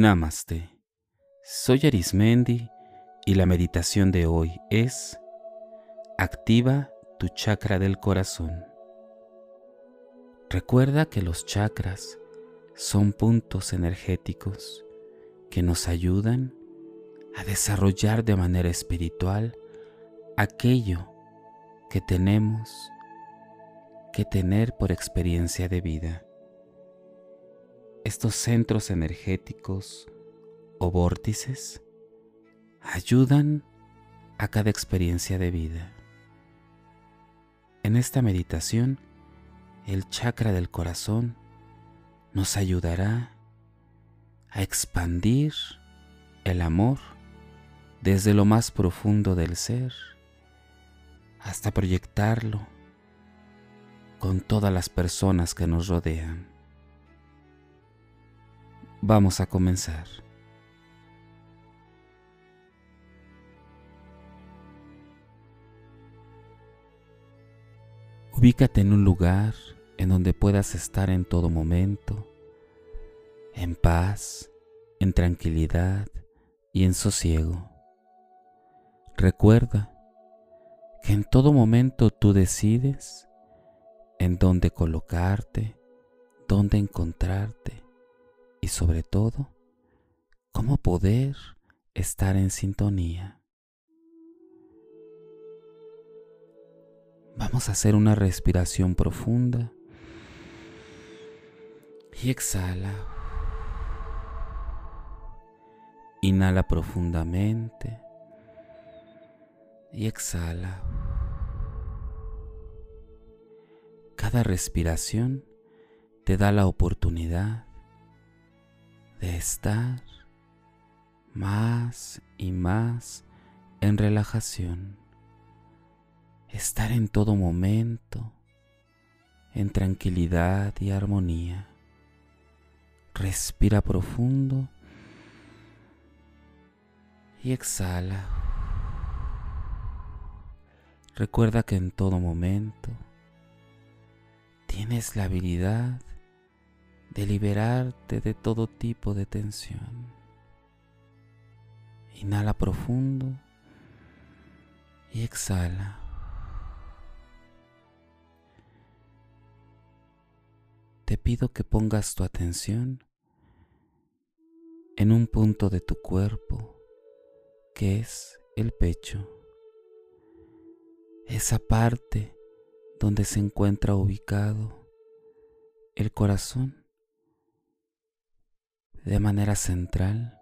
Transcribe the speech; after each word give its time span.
Namaste. 0.00 0.70
Soy 1.42 1.80
Arismendi 1.84 2.70
y 3.26 3.34
la 3.34 3.44
meditación 3.44 4.10
de 4.10 4.24
hoy 4.24 4.58
es 4.70 5.20
Activa 6.16 6.88
tu 7.18 7.28
chakra 7.28 7.78
del 7.78 7.98
corazón. 7.98 8.64
Recuerda 10.48 11.04
que 11.04 11.20
los 11.20 11.44
chakras 11.44 12.18
son 12.74 13.12
puntos 13.12 13.74
energéticos 13.74 14.86
que 15.50 15.62
nos 15.62 15.86
ayudan 15.86 16.54
a 17.36 17.44
desarrollar 17.44 18.24
de 18.24 18.36
manera 18.36 18.70
espiritual 18.70 19.54
aquello 20.38 21.12
que 21.90 22.00
tenemos 22.00 22.70
que 24.14 24.24
tener 24.24 24.72
por 24.78 24.92
experiencia 24.92 25.68
de 25.68 25.82
vida. 25.82 26.24
Estos 28.04 28.34
centros 28.34 28.90
energéticos 28.90 30.10
o 30.78 30.90
vórtices 30.90 31.82
ayudan 32.80 33.62
a 34.38 34.48
cada 34.48 34.70
experiencia 34.70 35.38
de 35.38 35.50
vida. 35.50 35.92
En 37.82 37.96
esta 37.96 38.22
meditación, 38.22 38.98
el 39.86 40.08
chakra 40.08 40.52
del 40.52 40.70
corazón 40.70 41.36
nos 42.32 42.56
ayudará 42.56 43.36
a 44.48 44.62
expandir 44.62 45.52
el 46.44 46.62
amor 46.62 46.98
desde 48.00 48.32
lo 48.32 48.46
más 48.46 48.70
profundo 48.70 49.34
del 49.34 49.56
ser 49.56 49.92
hasta 51.38 51.70
proyectarlo 51.70 52.66
con 54.18 54.40
todas 54.40 54.72
las 54.72 54.88
personas 54.88 55.54
que 55.54 55.66
nos 55.66 55.88
rodean. 55.88 56.49
Vamos 59.02 59.40
a 59.40 59.46
comenzar. 59.46 60.06
Ubícate 68.36 68.82
en 68.82 68.92
un 68.92 69.04
lugar 69.04 69.54
en 69.96 70.10
donde 70.10 70.34
puedas 70.34 70.74
estar 70.74 71.08
en 71.08 71.24
todo 71.24 71.48
momento, 71.48 72.26
en 73.54 73.74
paz, 73.74 74.50
en 74.98 75.14
tranquilidad 75.14 76.06
y 76.74 76.84
en 76.84 76.92
sosiego. 76.92 77.70
Recuerda 79.16 79.90
que 81.02 81.14
en 81.14 81.24
todo 81.24 81.54
momento 81.54 82.10
tú 82.10 82.34
decides 82.34 83.28
en 84.18 84.36
dónde 84.36 84.70
colocarte, 84.70 85.74
dónde 86.46 86.76
encontrarte 86.76 87.89
y 88.60 88.68
sobre 88.68 89.02
todo, 89.02 89.48
cómo 90.52 90.76
poder 90.76 91.36
estar 91.94 92.36
en 92.36 92.50
sintonía. 92.50 93.40
Vamos 97.36 97.68
a 97.68 97.72
hacer 97.72 97.94
una 97.94 98.14
respiración 98.14 98.94
profunda 98.94 99.72
y 102.22 102.30
exhala. 102.30 102.92
Inhala 106.20 106.68
profundamente 106.68 107.98
y 109.90 110.06
exhala. 110.06 110.82
Cada 114.16 114.42
respiración 114.42 115.46
te 116.24 116.36
da 116.36 116.52
la 116.52 116.66
oportunidad 116.66 117.69
de 119.20 119.36
estar 119.36 120.02
más 121.34 122.22
y 122.38 122.52
más 122.52 123.24
en 123.80 123.98
relajación, 123.98 124.96
estar 126.48 126.90
en 126.90 127.08
todo 127.08 127.36
momento 127.36 128.32
en 129.54 129.70
tranquilidad 129.70 130.74
y 130.80 130.90
armonía. 130.90 131.68
Respira 133.14 133.80
profundo 133.80 134.68
y 137.42 137.52
exhala. 137.52 138.28
Recuerda 141.14 141.62
que 141.62 141.76
en 141.76 141.90
todo 141.90 142.20
momento 142.20 142.90
tienes 144.66 145.16
la 145.16 145.24
habilidad 145.24 146.00
de 147.10 147.26
liberarte 147.26 148.20
de 148.20 148.34
todo 148.34 148.66
tipo 148.66 149.14
de 149.14 149.26
tensión. 149.26 150.12
Inhala 152.14 152.54
profundo 152.54 153.38
y 155.12 155.22
exhala. 155.22 155.98
Te 161.04 161.18
pido 161.18 161.52
que 161.52 161.64
pongas 161.64 162.14
tu 162.14 162.22
atención 162.22 163.02
en 164.96 165.10
un 165.10 165.26
punto 165.26 165.70
de 165.70 165.80
tu 165.80 166.00
cuerpo 166.00 166.76
que 167.74 167.98
es 167.98 168.38
el 168.54 168.72
pecho. 168.72 169.28
Esa 171.26 171.58
parte 171.58 172.36
donde 173.00 173.24
se 173.24 173.40
encuentra 173.40 173.94
ubicado 173.94 174.86
el 175.94 176.12
corazón 176.12 176.84
de 179.04 179.18
manera 179.18 179.56
central 179.56 180.38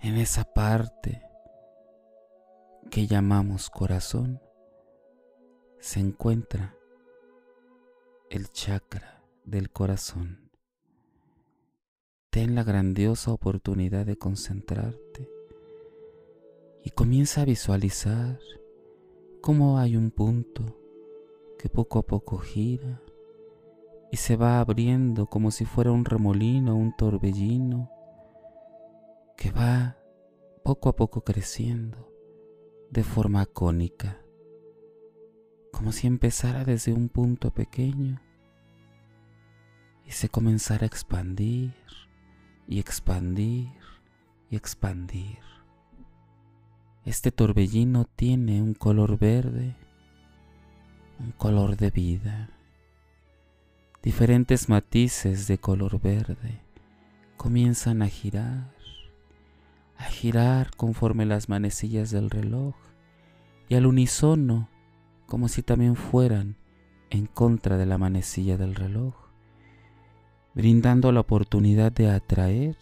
en 0.00 0.16
esa 0.16 0.44
parte 0.44 1.22
que 2.90 3.06
llamamos 3.06 3.68
corazón 3.68 4.40
se 5.78 6.00
encuentra 6.00 6.74
el 8.30 8.50
chakra 8.50 9.22
del 9.44 9.70
corazón. 9.70 10.50
Ten 12.30 12.54
la 12.54 12.64
grandiosa 12.64 13.30
oportunidad 13.30 14.06
de 14.06 14.16
concentrarte 14.16 15.28
y 16.82 16.90
comienza 16.90 17.42
a 17.42 17.44
visualizar 17.44 18.38
cómo 19.42 19.78
hay 19.78 19.96
un 19.96 20.10
punto 20.10 20.78
que 21.58 21.68
poco 21.68 21.98
a 21.98 22.06
poco 22.06 22.38
gira 22.38 23.02
y 24.12 24.18
se 24.18 24.36
va 24.36 24.60
abriendo 24.60 25.24
como 25.24 25.50
si 25.50 25.64
fuera 25.64 25.90
un 25.90 26.04
remolino, 26.04 26.76
un 26.76 26.94
torbellino, 26.94 27.90
que 29.38 29.50
va 29.50 29.96
poco 30.62 30.90
a 30.90 30.96
poco 30.96 31.24
creciendo 31.24 32.12
de 32.90 33.04
forma 33.04 33.46
cónica, 33.46 34.20
como 35.72 35.92
si 35.92 36.06
empezara 36.06 36.62
desde 36.62 36.92
un 36.92 37.08
punto 37.08 37.52
pequeño 37.52 38.20
y 40.04 40.10
se 40.10 40.28
comenzara 40.28 40.84
a 40.84 40.88
expandir 40.88 41.72
y 42.68 42.80
expandir 42.80 43.70
y 44.50 44.56
expandir. 44.56 45.38
Este 47.06 47.32
torbellino 47.32 48.04
tiene 48.04 48.60
un 48.62 48.74
color 48.74 49.18
verde, 49.18 49.74
un 51.18 51.32
color 51.32 51.78
de 51.78 51.90
vida. 51.90 52.50
Diferentes 54.02 54.68
matices 54.68 55.46
de 55.46 55.58
color 55.58 56.00
verde 56.00 56.60
comienzan 57.36 58.02
a 58.02 58.08
girar, 58.08 58.74
a 59.96 60.04
girar 60.06 60.74
conforme 60.76 61.24
las 61.24 61.48
manecillas 61.48 62.10
del 62.10 62.28
reloj 62.28 62.74
y 63.68 63.76
al 63.76 63.86
unísono, 63.86 64.68
como 65.26 65.46
si 65.46 65.62
también 65.62 65.94
fueran 65.94 66.56
en 67.10 67.26
contra 67.26 67.76
de 67.76 67.86
la 67.86 67.96
manecilla 67.96 68.56
del 68.56 68.74
reloj, 68.74 69.14
brindando 70.52 71.12
la 71.12 71.20
oportunidad 71.20 71.92
de 71.92 72.10
atraer 72.10 72.76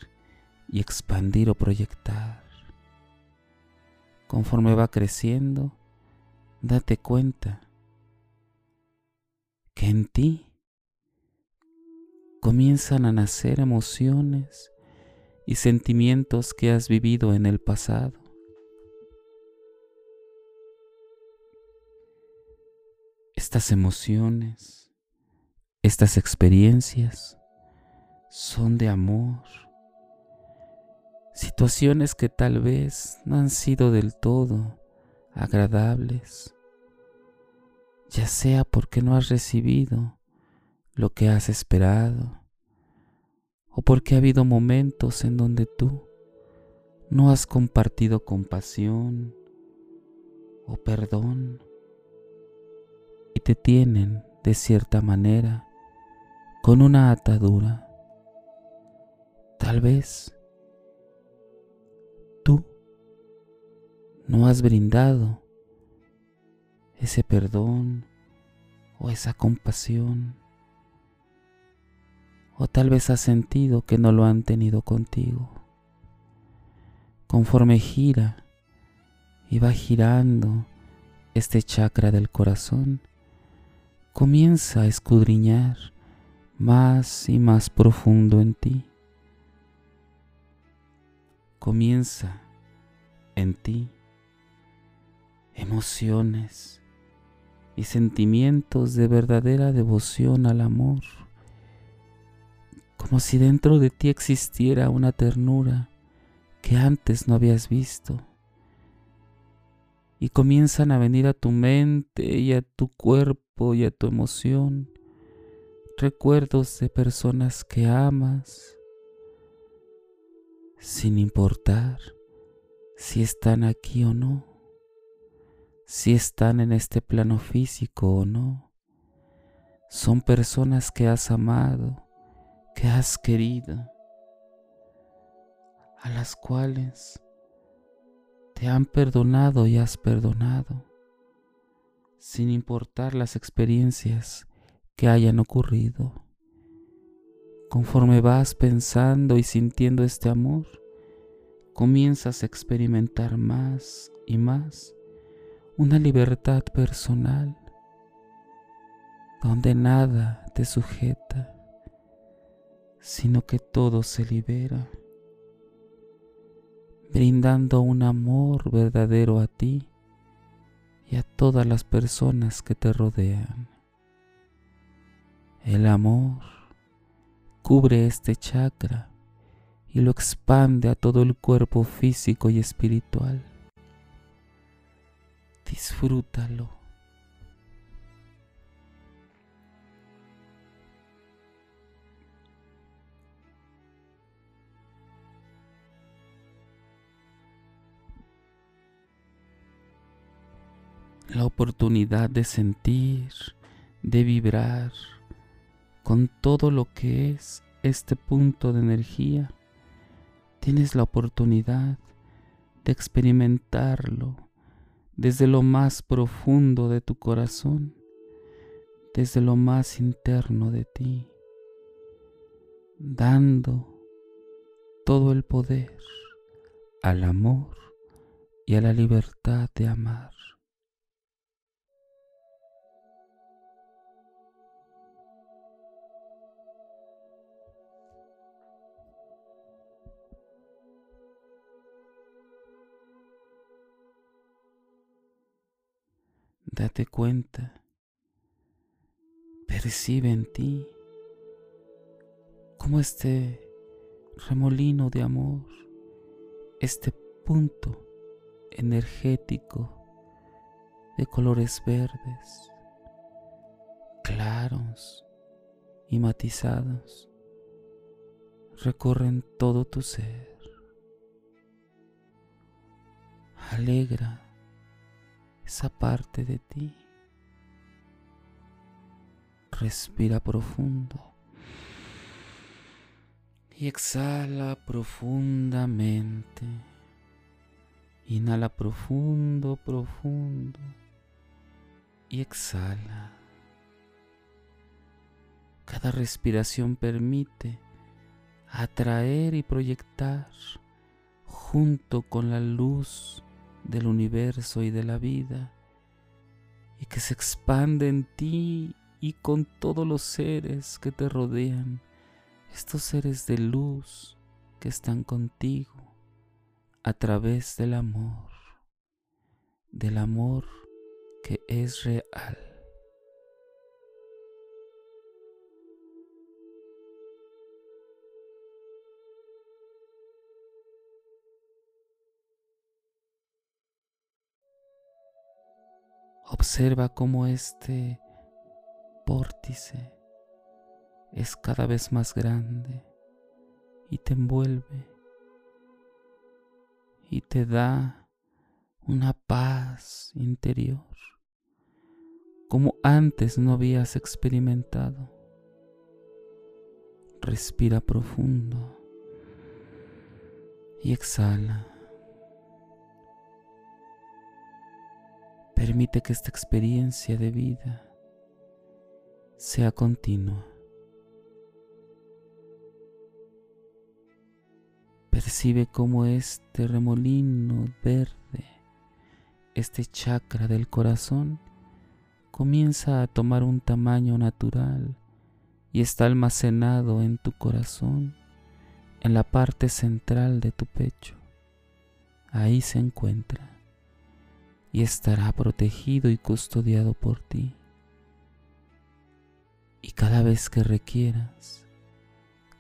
y 0.71 0.81
expandir 0.81 1.51
o 1.51 1.55
proyectar. 1.55 2.45
Conforme 4.27 4.75
va 4.75 4.89
creciendo, 4.89 5.71
date 6.63 6.97
cuenta 6.97 7.61
que 9.75 9.87
en 9.87 10.07
ti 10.07 10.50
comienzan 12.41 13.05
a 13.05 13.13
nacer 13.13 13.61
emociones 13.61 14.73
y 15.47 15.57
sentimientos 15.57 16.55
que 16.55 16.73
has 16.73 16.89
vivido 16.89 17.35
en 17.35 17.45
el 17.45 17.61
pasado. 17.61 18.15
Estas 23.35 23.73
emociones, 23.73 24.91
estas 25.83 26.17
experiencias 26.17 27.39
son 28.31 28.79
de 28.79 28.89
amor, 28.89 29.43
situaciones 31.35 32.15
que 32.15 32.29
tal 32.29 32.61
vez 32.61 33.19
no 33.25 33.37
han 33.37 33.51
sido 33.51 33.91
del 33.91 34.15
todo 34.15 34.79
agradables, 35.35 36.55
ya 38.09 38.27
sea 38.27 38.65
porque 38.65 39.03
no 39.03 39.17
has 39.17 39.29
recibido 39.29 40.20
lo 40.95 41.11
que 41.11 41.29
has 41.29 41.49
esperado 41.49 42.41
o 43.71 43.83
porque 43.83 44.15
ha 44.15 44.19
habido 44.19 44.45
momentos 44.45 45.25
en 45.25 45.37
donde 45.37 45.67
tú 45.67 46.07
no 47.09 47.31
has 47.31 47.47
compartido 47.47 48.25
compasión 48.25 49.35
o 50.67 50.77
perdón 50.77 51.63
y 53.35 53.41
te 53.41 53.55
tienen 53.55 54.23
de 54.43 54.55
cierta 54.55 55.03
manera 55.03 55.69
con 56.63 56.83
una 56.83 57.11
atadura. 57.11 57.89
Tal 59.59 59.81
vez 59.81 60.37
tú 62.45 62.65
no 64.27 64.47
has 64.47 64.63
brindado 64.63 65.43
ese 66.97 67.25
perdón 67.25 68.05
o 68.99 69.11
esa 69.11 69.33
compasión. 69.33 70.40
O 72.63 72.69
tal 72.69 72.91
vez 72.91 73.09
has 73.09 73.21
sentido 73.21 73.87
que 73.87 73.97
no 73.97 74.13
lo 74.13 74.27
han 74.27 74.43
tenido 74.43 74.83
contigo. 74.83 75.51
Conforme 77.27 77.79
gira 77.79 78.45
y 79.49 79.61
va 79.61 79.73
girando 79.73 80.67
este 81.33 81.63
chakra 81.63 82.11
del 82.11 82.29
corazón, 82.29 83.01
comienza 84.13 84.83
a 84.83 84.87
escudriñar 84.87 85.79
más 86.59 87.31
y 87.31 87.39
más 87.39 87.71
profundo 87.71 88.43
en 88.43 88.53
ti. 88.53 88.85
Comienza 91.59 92.43
en 93.37 93.55
ti 93.55 93.89
emociones 95.55 96.83
y 97.75 97.85
sentimientos 97.85 98.93
de 98.93 99.09
verdadera 99.09 99.73
devoción 99.73 100.45
al 100.45 100.61
amor, 100.61 101.01
como 103.01 103.19
si 103.19 103.39
dentro 103.39 103.79
de 103.79 103.89
ti 103.89 104.11
existiera 104.11 104.91
una 104.91 105.13
ternura 105.13 105.89
que 106.61 106.77
antes 106.77 107.27
no 107.27 107.35
habías 107.35 107.71
visto. 107.71 108.21
Y 110.19 110.29
comienzan 110.29 110.93
a 110.93 110.99
venir 110.99 111.27
a 111.27 111.33
tu 111.33 111.51
mente 111.51 112.39
y 112.39 112.53
a 112.53 112.61
tu 112.61 112.89
cuerpo 112.89 113.73
y 113.73 113.87
a 113.87 113.91
tu 113.91 114.07
emoción 114.07 114.91
recuerdos 115.97 116.79
de 116.79 116.91
personas 116.91 117.65
que 117.65 117.87
amas, 117.87 118.77
sin 120.79 121.19
importar 121.19 121.99
si 122.97 123.23
están 123.23 123.65
aquí 123.65 124.05
o 124.05 124.13
no 124.13 124.51
si 125.93 126.13
están 126.13 126.61
en 126.61 126.71
este 126.71 127.03
plano 127.03 127.41
físico 127.41 128.15
o 128.15 128.25
no. 128.25 128.71
Son 129.89 130.21
personas 130.21 130.93
que 130.93 131.09
has 131.09 131.33
amado, 131.33 132.10
que 132.81 132.89
has 132.89 133.19
querido, 133.19 133.77
a 135.99 136.09
las 136.09 136.35
cuales 136.35 137.21
te 138.55 138.69
han 138.69 138.87
perdonado 138.87 139.67
y 139.67 139.77
has 139.77 139.99
perdonado, 139.99 140.87
sin 142.17 142.49
importar 142.49 143.15
las 143.15 143.37
experiencias 143.37 144.47
que 144.97 145.09
hayan 145.09 145.41
ocurrido. 145.41 146.25
Conforme 147.69 148.23
vas 148.23 148.55
pensando 148.55 149.37
y 149.37 149.43
sintiendo 149.43 150.03
este 150.03 150.31
amor, 150.31 150.67
comienzas 151.75 152.43
a 152.43 152.47
experimentar 152.47 153.37
más 153.37 154.11
y 154.27 154.39
más 154.39 154.95
una 155.77 155.99
libertad 155.99 156.63
personal 156.73 157.59
donde 159.43 159.75
nada 159.75 160.47
te 160.55 160.65
sujeta, 160.65 161.60
sino 163.01 163.45
que 163.47 163.59
todo 163.59 164.03
se 164.03 164.25
libera, 164.25 164.89
brindando 167.13 167.81
un 167.81 168.03
amor 168.03 168.71
verdadero 168.71 169.41
a 169.41 169.47
ti 169.47 169.89
y 171.07 171.17
a 171.17 171.23
todas 171.23 171.67
las 171.67 171.83
personas 171.83 172.63
que 172.63 172.75
te 172.75 172.93
rodean. 172.93 173.69
El 175.65 175.87
amor 175.87 176.39
cubre 177.63 178.07
este 178.07 178.37
chakra 178.37 179.11
y 179.89 180.01
lo 180.01 180.11
expande 180.11 180.89
a 180.89 180.95
todo 180.95 181.23
el 181.23 181.35
cuerpo 181.35 181.85
físico 181.85 182.49
y 182.49 182.59
espiritual 182.59 183.45
disfrútalo. 185.71 186.80
La 201.35 201.45
oportunidad 201.45 202.29
de 202.29 202.43
sentir, 202.43 203.31
de 204.03 204.25
vibrar 204.25 204.91
con 206.03 206.29
todo 206.41 206.73
lo 206.73 206.87
que 206.93 207.31
es 207.31 207.63
este 207.85 208.17
punto 208.17 208.73
de 208.73 208.81
energía. 208.81 209.55
Tienes 210.59 210.97
la 210.97 211.05
oportunidad 211.05 212.01
de 212.85 212.91
experimentarlo 212.91 214.49
desde 215.17 215.47
lo 215.47 215.63
más 215.63 216.03
profundo 216.03 216.89
de 216.89 217.01
tu 217.01 217.15
corazón, 217.15 217.95
desde 219.15 219.41
lo 219.41 219.55
más 219.55 220.01
interno 220.01 220.73
de 220.73 220.85
ti, 220.85 221.29
dando 222.99 224.01
todo 225.07 225.31
el 225.31 225.45
poder 225.45 225.97
al 227.05 227.23
amor 227.23 227.77
y 228.67 228.75
a 228.75 228.81
la 228.81 228.93
libertad 228.93 229.71
de 229.77 229.87
amar. 229.87 230.40
Date 246.81 247.05
cuenta, 247.05 247.83
percibe 249.69 250.31
en 250.31 250.51
ti 250.51 250.89
como 252.79 252.99
este 252.99 253.71
remolino 254.49 255.11
de 255.11 255.21
amor, 255.21 255.67
este 256.81 257.13
punto 257.45 258.03
energético 258.71 259.95
de 261.19 261.27
colores 261.27 261.83
verdes, 261.85 262.73
claros 264.25 265.27
y 266.09 266.19
matizados, 266.19 267.29
recorren 268.83 269.45
todo 269.59 269.85
tu 269.85 270.01
ser. 270.01 270.57
Alegra 273.71 274.50
esa 275.71 275.89
parte 275.89 276.45
de 276.45 276.59
ti. 276.59 276.93
Respira 279.71 280.41
profundo 280.41 281.17
y 283.77 283.87
exhala 283.87 284.75
profundamente. 284.85 286.67
Inhala 288.27 288.69
profundo, 288.69 289.77
profundo 289.77 290.81
y 292.29 292.41
exhala. 292.41 293.31
Cada 295.85 296.11
respiración 296.11 296.97
permite 296.97 297.79
atraer 298.69 299.55
y 299.55 299.63
proyectar 299.63 300.51
junto 301.45 302.23
con 302.23 302.51
la 302.51 302.59
luz 302.59 303.45
del 303.91 304.07
universo 304.07 304.83
y 304.83 304.91
de 304.91 305.05
la 305.05 305.19
vida 305.19 305.73
y 306.99 307.07
que 307.07 307.21
se 307.21 307.35
expande 307.35 308.09
en 308.09 308.25
ti 308.37 308.95
y 309.21 309.33
con 309.35 309.65
todos 309.65 310.07
los 310.07 310.23
seres 310.23 310.99
que 310.99 311.13
te 311.13 311.29
rodean, 311.29 312.01
estos 312.73 313.03
seres 313.03 313.47
de 313.47 313.59
luz 313.59 314.39
que 314.79 314.89
están 314.89 315.25
contigo 315.25 316.15
a 317.03 317.13
través 317.13 317.77
del 317.77 317.95
amor, 317.95 318.51
del 319.91 320.19
amor 320.19 320.67
que 321.43 321.65
es 321.69 322.05
real. 322.05 322.70
Observa 336.71 337.09
cómo 337.09 337.49
este 337.49 338.21
vórtice 339.27 340.15
es 341.33 341.57
cada 341.57 341.85
vez 341.87 342.13
más 342.13 342.33
grande, 342.33 343.05
y 344.09 344.19
te 344.19 344.35
envuelve 344.35 345.09
y 347.29 347.41
te 347.41 347.67
da 347.67 348.29
una 349.05 349.33
paz 349.33 350.31
interior 350.37 351.05
como 352.69 352.95
antes 353.03 353.59
no 353.59 353.73
habías 353.73 354.15
experimentado. 354.15 355.29
Respira 357.41 358.01
profundo 358.01 358.97
y 361.03 361.15
exhala. 361.15 361.90
Permite 365.81 366.21
que 366.21 366.35
esta 366.35 366.51
experiencia 366.51 367.39
de 367.39 367.51
vida 367.51 368.07
sea 369.57 369.91
continua. 369.91 370.67
Percibe 375.31 375.87
cómo 375.87 376.27
este 376.27 376.87
remolino 376.87 377.87
verde, 378.05 378.67
este 379.75 380.05
chakra 380.05 380.69
del 380.69 380.87
corazón, 380.87 381.59
comienza 382.51 383.23
a 383.23 383.27
tomar 383.27 383.63
un 383.63 383.81
tamaño 383.81 384.37
natural 384.37 385.17
y 385.93 386.03
está 386.03 386.27
almacenado 386.27 387.23
en 387.23 387.39
tu 387.39 387.53
corazón, 387.53 388.37
en 389.23 389.33
la 389.33 389.45
parte 389.45 389.89
central 389.89 390.61
de 390.61 390.73
tu 390.73 390.85
pecho. 390.85 391.37
Ahí 392.51 392.83
se 392.83 392.99
encuentra 392.99 393.70
y 394.93 395.03
estará 395.03 395.53
protegido 395.53 396.31
y 396.31 396.39
custodiado 396.39 397.15
por 397.15 397.41
ti. 397.41 397.75
Y 400.03 400.13
cada 400.13 400.43
vez 400.43 400.71
que 400.71 400.83
requieras 400.83 401.87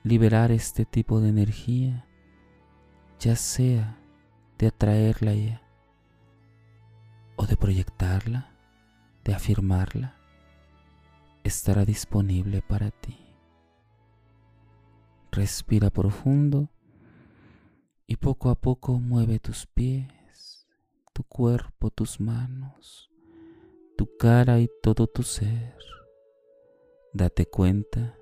liberar 0.02 0.50
este 0.50 0.85
tipo 0.85 1.21
de 1.21 1.29
energía, 1.29 2.07
ya 3.19 3.37
sea 3.37 3.99
de 4.59 4.69
atraerla 4.69 5.61
o 7.37 7.47
de 7.47 7.57
proyectarla, 7.57 8.50
de 9.25 9.35
afirmarla, 9.35 10.17
estará 11.45 11.85
disponible 11.85 12.62
para 12.62 12.90
ti. 12.90 13.19
Respira 15.33 15.90
profundo 15.90 16.69
y 18.07 18.17
poco 18.17 18.50
a 18.50 18.55
poco 18.55 18.99
mueve 18.99 19.38
tus 19.38 19.67
pies, 19.67 20.07
tu 21.21 21.25
cuerpo, 21.25 21.91
tus 21.91 22.19
manos, 22.19 23.11
tu 23.99 24.17
cara 24.17 24.59
y 24.59 24.71
todo 24.83 25.07
tu 25.07 25.23
ser. 25.23 25.77
Date 27.12 27.45
cuenta 27.45 28.19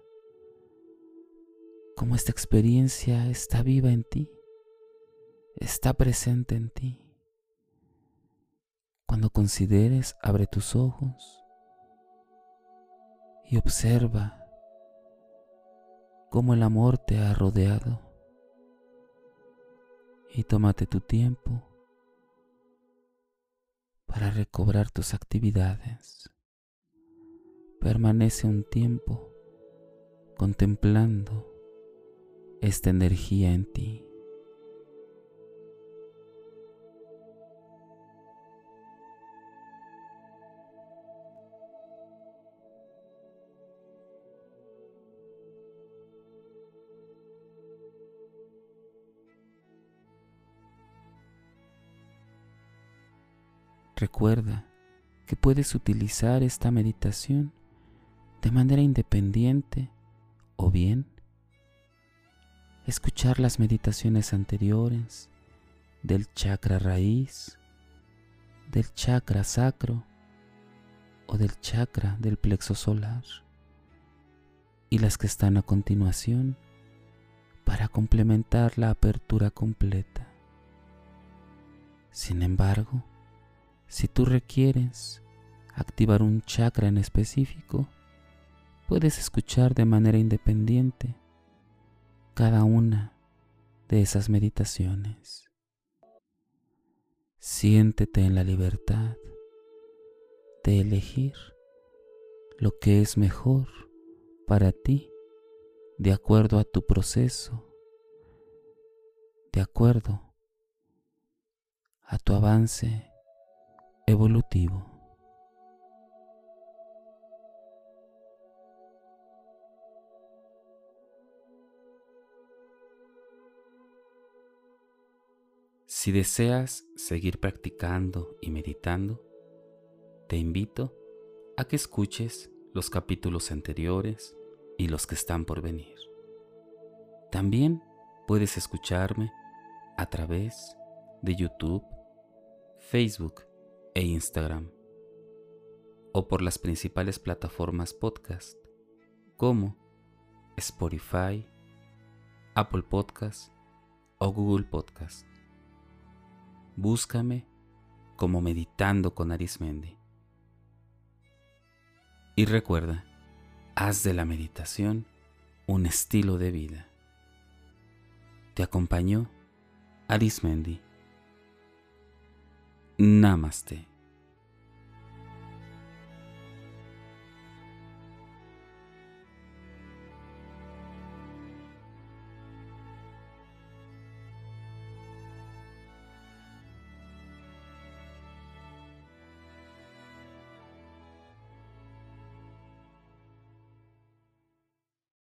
cómo 1.94 2.16
esta 2.16 2.32
experiencia 2.32 3.30
está 3.30 3.62
viva 3.62 3.92
en 3.92 4.02
ti 4.02 4.28
está 5.60 5.94
presente 5.94 6.56
en 6.56 6.70
ti. 6.70 7.00
Cuando 9.06 9.30
consideres, 9.30 10.16
abre 10.20 10.48
tus 10.48 10.74
ojos 10.74 11.44
y 13.44 13.58
observa 13.58 14.44
cómo 16.30 16.54
el 16.54 16.64
amor 16.64 16.98
te 16.98 17.18
ha 17.18 17.32
rodeado. 17.32 18.00
Y 20.30 20.42
tómate 20.42 20.86
tu 20.86 21.00
tiempo 21.00 21.62
para 24.08 24.30
recobrar 24.30 24.90
tus 24.90 25.14
actividades. 25.14 26.32
Permanece 27.80 28.48
un 28.48 28.64
tiempo 28.64 29.32
contemplando 30.36 31.46
esta 32.60 32.90
energía 32.90 33.52
en 33.52 33.70
ti. 33.70 34.07
Recuerda 53.98 54.64
que 55.26 55.34
puedes 55.34 55.74
utilizar 55.74 56.44
esta 56.44 56.70
meditación 56.70 57.52
de 58.42 58.52
manera 58.52 58.80
independiente 58.80 59.90
o 60.54 60.70
bien 60.70 61.04
escuchar 62.86 63.40
las 63.40 63.58
meditaciones 63.58 64.32
anteriores 64.32 65.30
del 66.04 66.32
chakra 66.32 66.78
raíz, 66.78 67.58
del 68.70 68.94
chakra 68.94 69.42
sacro 69.42 70.04
o 71.26 71.36
del 71.36 71.60
chakra 71.60 72.16
del 72.20 72.36
plexo 72.36 72.76
solar 72.76 73.24
y 74.90 75.00
las 75.00 75.18
que 75.18 75.26
están 75.26 75.56
a 75.56 75.62
continuación 75.62 76.56
para 77.64 77.88
complementar 77.88 78.78
la 78.78 78.90
apertura 78.90 79.50
completa. 79.50 80.28
Sin 82.12 82.42
embargo, 82.42 83.02
si 83.88 84.06
tú 84.06 84.24
requieres 84.24 85.22
activar 85.74 86.22
un 86.22 86.42
chakra 86.42 86.88
en 86.88 86.98
específico, 86.98 87.88
puedes 88.86 89.18
escuchar 89.18 89.74
de 89.74 89.84
manera 89.84 90.18
independiente 90.18 91.16
cada 92.34 92.64
una 92.64 93.14
de 93.88 94.02
esas 94.02 94.28
meditaciones. 94.28 95.50
Siéntete 97.38 98.22
en 98.22 98.34
la 98.34 98.44
libertad 98.44 99.16
de 100.64 100.80
elegir 100.80 101.34
lo 102.58 102.78
que 102.78 103.00
es 103.00 103.16
mejor 103.16 103.68
para 104.46 104.72
ti 104.72 105.10
de 105.96 106.12
acuerdo 106.12 106.58
a 106.58 106.64
tu 106.64 106.86
proceso, 106.86 107.64
de 109.52 109.60
acuerdo 109.60 110.20
a 112.02 112.18
tu 112.18 112.34
avance 112.34 113.07
evolutivo. 114.08 114.86
Si 125.84 126.10
deseas 126.10 126.86
seguir 126.96 127.38
practicando 127.38 128.34
y 128.40 128.50
meditando, 128.50 129.22
te 130.26 130.38
invito 130.38 130.96
a 131.58 131.64
que 131.64 131.76
escuches 131.76 132.50
los 132.72 132.88
capítulos 132.88 133.50
anteriores 133.50 134.34
y 134.78 134.88
los 134.88 135.06
que 135.06 135.16
están 135.16 135.44
por 135.44 135.60
venir. 135.60 135.96
También 137.30 137.82
puedes 138.26 138.56
escucharme 138.56 139.30
a 139.98 140.06
través 140.06 140.74
de 141.20 141.36
YouTube, 141.36 141.84
Facebook 142.78 143.47
e 143.98 144.02
Instagram, 144.02 144.70
o 146.12 146.28
por 146.28 146.40
las 146.40 146.56
principales 146.56 147.18
plataformas 147.18 147.92
podcast 147.92 148.56
como 149.36 149.76
Spotify, 150.56 151.44
Apple 152.54 152.84
Podcast 152.84 153.52
o 154.18 154.32
Google 154.32 154.66
Podcast. 154.66 155.26
Búscame 156.76 157.44
como 158.14 158.40
Meditando 158.40 159.16
con 159.16 159.32
Arismendi. 159.32 159.98
Y 162.36 162.44
recuerda, 162.44 163.04
haz 163.74 164.04
de 164.04 164.14
la 164.14 164.24
meditación 164.24 165.06
un 165.66 165.86
estilo 165.86 166.38
de 166.38 166.52
vida. 166.52 166.88
Te 168.54 168.62
acompañó 168.62 169.28
Arismendi. 170.06 170.80
Namaste. 173.00 173.87